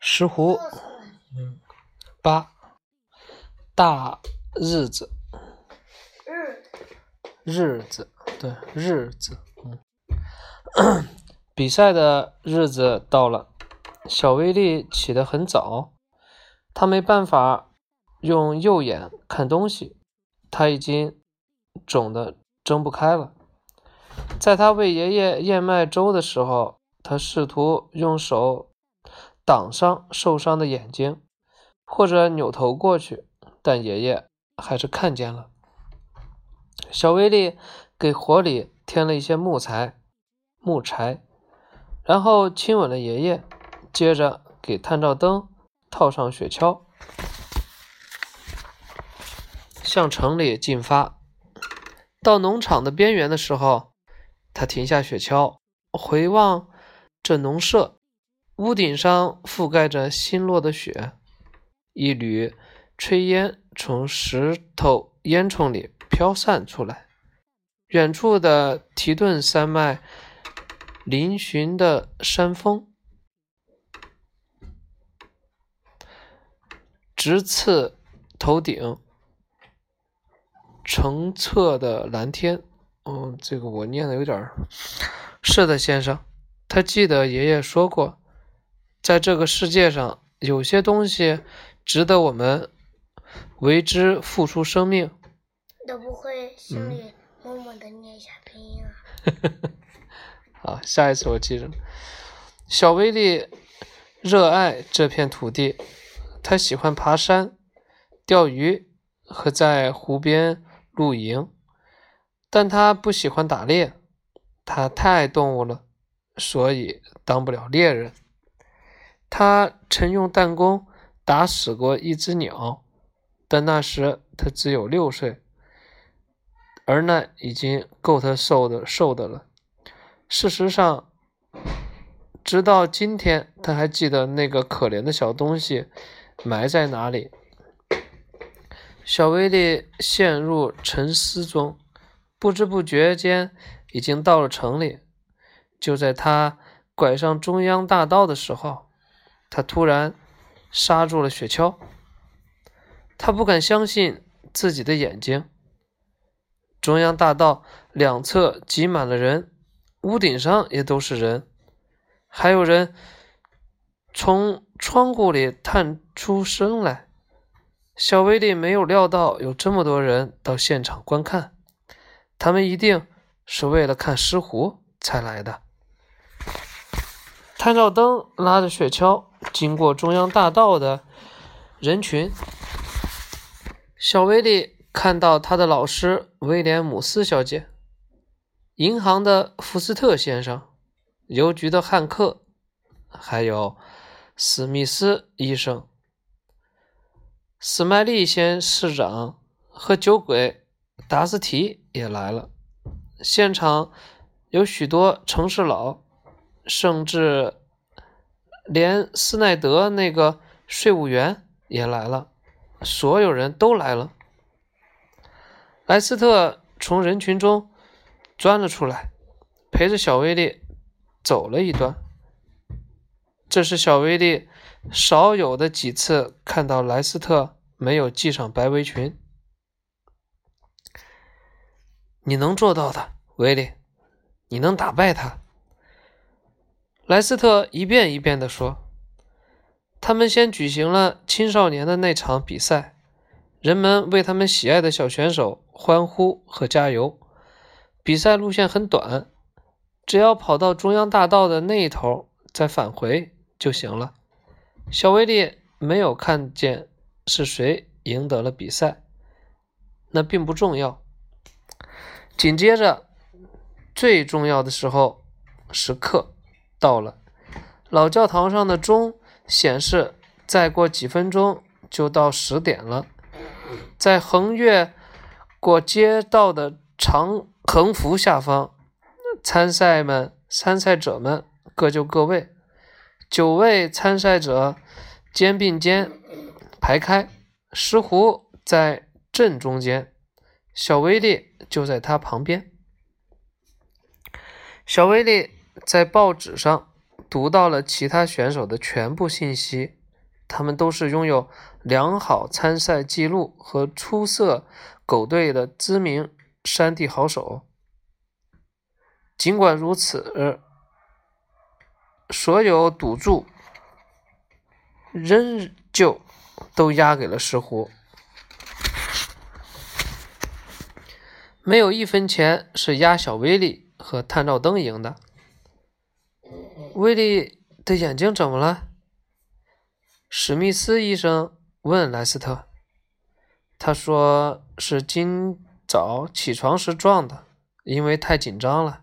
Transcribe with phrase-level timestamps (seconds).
[0.00, 0.58] 石斛，
[1.36, 1.60] 嗯，
[2.22, 2.52] 八。
[3.74, 4.20] 大
[4.54, 5.10] 日子，
[6.24, 6.62] 日。
[7.44, 9.38] 日子，对，日子，
[10.76, 11.06] 嗯，
[11.54, 13.48] 比赛的日子到了，
[14.08, 15.92] 小威力起得很早，
[16.72, 17.70] 他没办法
[18.20, 19.96] 用右眼看东西，
[20.50, 21.20] 他已经
[21.86, 23.34] 肿得睁不开了。
[24.40, 26.75] 在他喂爷爷燕麦粥的时候，
[27.08, 28.72] 他试图用手
[29.44, 31.22] 挡上受伤的眼睛，
[31.84, 33.28] 或者扭头过去，
[33.62, 34.26] 但爷爷
[34.60, 35.50] 还是看见了。
[36.90, 37.56] 小威力
[37.96, 40.00] 给火里添了一些木材，
[40.58, 41.22] 木柴，
[42.02, 43.44] 然后亲吻了爷爷，
[43.92, 45.48] 接着给探照灯
[45.88, 46.80] 套上雪橇，
[49.84, 51.20] 向城里进发。
[52.20, 53.92] 到农场的边缘的时候，
[54.52, 55.58] 他停下雪橇，
[55.92, 56.68] 回望
[57.26, 57.98] 这农舍，
[58.54, 61.10] 屋顶上覆盖着新落的雪，
[61.92, 62.54] 一缕
[62.96, 67.08] 炊烟从石头烟囱里飘散出来。
[67.88, 70.00] 远处的提顿山脉
[71.04, 72.86] 嶙峋的山峰，
[77.16, 77.98] 直刺
[78.38, 78.96] 头顶。
[80.84, 82.62] 澄澈的蓝天，
[83.02, 84.54] 嗯，这个我念的有点儿。
[85.42, 86.24] 是的，先生，
[86.68, 88.20] 他记得爷爷说过，
[89.02, 91.40] 在这个世界上，有些东西
[91.84, 92.70] 值得我们
[93.60, 95.10] 为之付出生命。
[95.86, 97.12] 都不会心里
[97.44, 98.90] 默默的念一下拼音啊。
[100.60, 101.70] 好，下一次我记着。
[102.66, 103.46] 小威力
[104.20, 105.78] 热爱这片土地，
[106.42, 107.56] 他喜欢爬山、
[108.26, 108.90] 钓鱼
[109.24, 111.48] 和在湖边露营，
[112.50, 113.92] 但他不喜欢打猎。
[114.64, 115.84] 他太爱动物了，
[116.36, 118.12] 所以当不了猎人。
[119.28, 120.86] 他曾用弹弓
[121.24, 122.82] 打死过一只鸟，
[123.48, 125.40] 但那时他只有六岁，
[126.84, 129.46] 而那已经够他受的受的了。
[130.28, 131.08] 事实上，
[132.44, 135.86] 直到今天，他还记得那个可怜的小东西
[136.44, 137.30] 埋在哪里。
[139.04, 141.78] 小威力陷入沉思中，
[142.38, 143.50] 不知不觉间
[143.92, 144.98] 已经到了城里。
[145.78, 146.58] 就在他
[146.94, 148.86] 拐上中央大道的时候，
[149.50, 150.14] 他突然
[150.70, 151.76] 刹住了雪橇。
[153.18, 154.22] 他不敢相信
[154.52, 155.48] 自己的眼睛。
[156.80, 159.50] 中央大道两侧挤满了人，
[160.02, 161.48] 屋顶上也都是人，
[162.28, 162.94] 还有人
[164.12, 167.08] 从窗户里探出声来。
[167.96, 171.56] 小威力没有料到有这么多人到现场观看，
[172.38, 173.06] 他们一定
[173.46, 175.62] 是为了看狮湖才来的。
[177.66, 181.02] 探照灯拉着雪橇经过中央大道的
[181.80, 182.30] 人群，
[183.98, 187.66] 小威利看到他的老师威廉姆斯小姐、
[188.76, 190.62] 银行的福斯特先生、
[191.26, 192.40] 邮局的汉克，
[193.08, 193.76] 还有
[194.36, 195.84] 史密斯医生。
[197.58, 200.62] 斯麦利先市长和酒鬼
[201.08, 202.48] 达斯提也来了，
[203.20, 203.90] 现场
[204.50, 206.04] 有许多城市佬，
[206.66, 207.54] 甚至
[208.64, 212.30] 连斯奈德那个税务员也来了，
[212.82, 214.12] 所有人都来了。
[215.86, 217.70] 莱斯特从人群中
[218.36, 219.10] 钻了出来，
[219.70, 220.60] 陪着小威力
[221.22, 221.96] 走了一段。
[223.48, 224.48] 这是小威力
[224.90, 227.54] 少有的几次看到莱斯特。
[227.78, 229.20] 没有系上白围裙，
[232.22, 233.72] 你能做到的，威力，
[234.48, 235.42] 你能打败他。
[237.06, 238.78] 莱斯特一遍一遍地说。
[240.00, 242.96] 他们先举行了青少年的那场比赛，
[243.60, 247.18] 人们为他们喜爱的小选手欢呼和加油。
[248.02, 249.30] 比赛路线很短，
[250.04, 254.14] 只要跑到中央大道的那一头再返回就行了。
[254.90, 256.88] 小威利没有看见。
[257.28, 259.02] 是谁赢得了比赛？
[260.12, 261.02] 那并不重要。
[262.36, 263.08] 紧接着，
[263.96, 265.24] 最重要的时候
[265.72, 266.35] 时刻
[266.86, 267.18] 到了。
[267.90, 269.18] 老教堂上的钟
[269.48, 270.14] 显示，
[270.46, 273.06] 再过几分钟就到十点了。
[273.98, 274.92] 在横越
[275.58, 278.70] 过街道的长横幅下方，
[279.42, 281.44] 参赛们、参赛者们
[281.74, 282.50] 各就各位。
[283.28, 284.76] 九位参赛者
[285.34, 286.12] 肩并肩。
[286.80, 287.28] 排开，
[287.72, 290.12] 石斛在正中间，
[290.72, 292.70] 小威力就在他旁边。
[294.84, 295.50] 小威力
[295.84, 296.92] 在报纸上
[297.28, 299.98] 读到了其他选手的全部信息，
[300.48, 301.48] 他们都是拥有
[301.82, 304.66] 良好参赛记录和出色
[305.04, 306.32] 狗队的知名
[306.64, 307.62] 山地好手。
[309.36, 310.60] 尽管如此，
[312.30, 313.46] 所有赌注
[315.12, 316.20] 仍旧
[316.74, 317.90] 都押给了石斛。
[321.62, 325.16] 没有一分钱是压小威力和探照灯赢的。
[326.96, 328.88] 威利的眼睛怎么了？
[330.30, 332.64] 史密斯医生问莱斯特。
[333.78, 337.44] 他说是今早起床时撞的，
[337.84, 339.02] 因为太紧张了。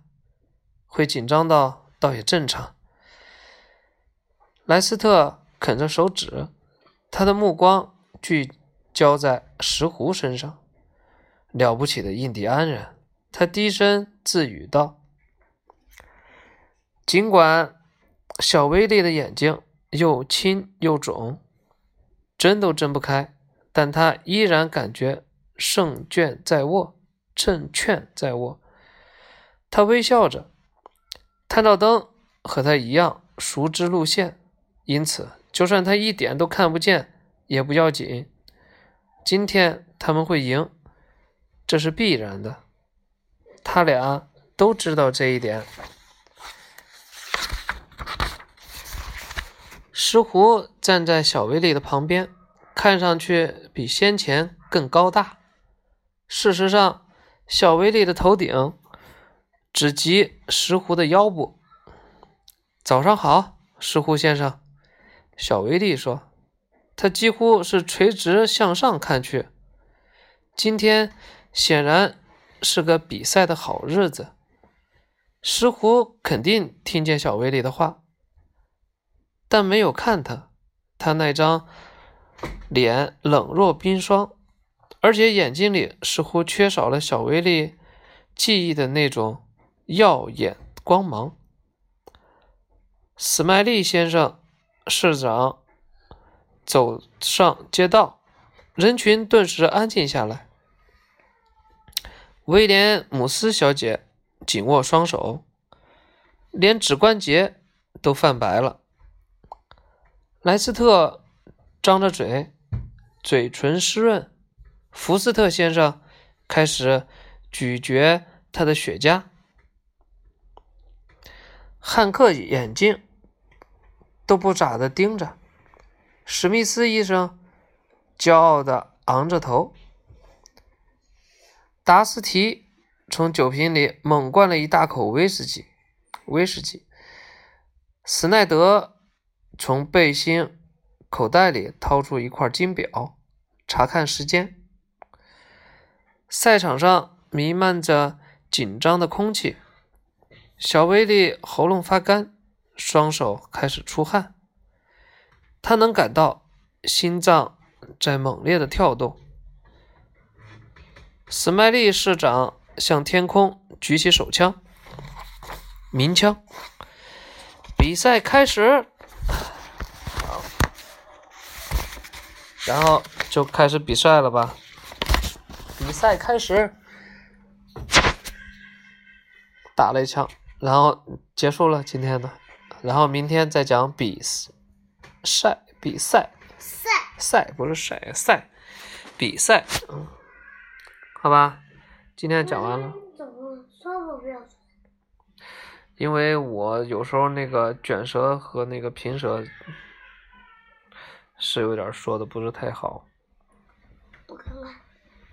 [0.88, 2.76] 会紧张到倒也正常。
[4.66, 6.48] 莱斯特啃着手指，
[7.12, 8.52] 他的目光聚
[8.92, 10.58] 焦在石斛身上。
[11.52, 12.96] 了不起的印第安人，
[13.32, 15.00] 他低声自语道
[17.06, 17.76] ：“尽管
[18.40, 21.40] 小威利的眼睛又青又肿，
[22.38, 23.36] 睁都睁不开，
[23.72, 25.24] 但他依然感觉
[25.56, 27.00] 胜券在握，
[27.36, 28.60] 胜券在握。”
[29.70, 30.50] 他微笑着。
[31.48, 32.08] 探照灯
[32.44, 34.40] 和他一样熟知路线，
[34.86, 37.14] 因此就算他一点都看不见
[37.46, 38.28] 也不要紧。
[39.24, 40.70] 今天他们会赢。
[41.66, 42.64] 这是必然的，
[43.64, 44.28] 他俩
[44.58, 45.64] 都知道这一点。
[49.94, 52.30] 石斛站在小威力的旁边，
[52.76, 55.38] 看上去比先前更高大。
[56.28, 57.06] 事实上，
[57.48, 58.74] 小威力的头顶
[59.72, 61.58] 只及石斛的腰部。
[62.84, 64.60] 早上好，石斛先生，
[65.38, 66.30] 小威力说，
[66.98, 69.48] 他几乎是垂直向上看去。
[70.58, 71.14] 今天。
[71.56, 72.20] 显然
[72.64, 74.30] 是个比赛的好日子。
[75.44, 78.02] 石斛肯定听见小威力的话，
[79.54, 80.50] 但没有看他。
[80.98, 81.68] 他那张
[82.70, 84.34] 脸冷若冰霜，
[85.00, 87.76] 而且眼睛里似乎缺少了小威力
[88.34, 89.44] 记忆的那种
[89.86, 91.38] 耀眼光芒。
[93.16, 94.40] 史麦利先生，
[94.88, 95.60] 市长
[96.66, 98.22] 走上街道，
[98.74, 100.48] 人群顿时安静下来。
[102.46, 104.04] 威廉姆斯小姐
[104.48, 105.44] 紧握双手，
[106.50, 107.62] 连指关节
[108.02, 108.80] 都泛白了。
[110.44, 111.24] 莱斯特
[111.82, 112.54] 张着嘴，
[113.24, 114.30] 嘴唇湿润。
[114.92, 116.02] 福斯特先生
[116.50, 117.08] 开始
[117.50, 119.24] 咀嚼他的雪茄。
[121.80, 123.02] 汉克眼睛
[124.26, 125.38] 都不眨的盯着。
[126.26, 127.40] 史密斯医生
[128.20, 129.74] 骄傲的昂着头。
[131.86, 132.66] 达斯提
[133.10, 135.68] 从酒瓶里猛灌了一大口威士忌。
[136.26, 136.86] 威士忌。
[138.04, 138.98] 斯奈德
[139.58, 140.58] 从背心
[141.10, 143.18] 口袋里掏出一块金表，
[143.68, 144.60] 查看时间。
[146.28, 148.18] 赛场上弥漫着
[148.50, 149.58] 紧张的空气。
[150.58, 152.34] 小威利喉咙发干，
[152.76, 154.36] 双手开始出汗。
[155.62, 156.50] 他能感到
[156.84, 157.58] 心脏
[158.00, 159.20] 在猛烈的跳动。
[161.28, 164.62] 史麦利市长向天空举起手枪，
[165.92, 166.44] 鸣枪。
[167.78, 168.88] 比赛开始，
[172.66, 174.56] 然后就开始比赛了吧？
[175.78, 176.74] 比赛开始，
[179.76, 181.04] 打了一枪，然后
[181.36, 182.30] 结束了今天的，
[182.82, 184.22] 然后明天再讲比
[185.24, 188.50] 赛，比赛，赛赛不是赛赛，
[189.18, 190.08] 比赛，嗯。
[191.22, 191.60] 好吧，
[192.16, 192.94] 今天讲完了。
[193.18, 194.50] 怎么说不标准？
[195.98, 199.44] 因为我有时候那个卷舌和那个平舌
[201.38, 203.08] 是有点说的不是太好。
[204.28, 204.83] 我看看。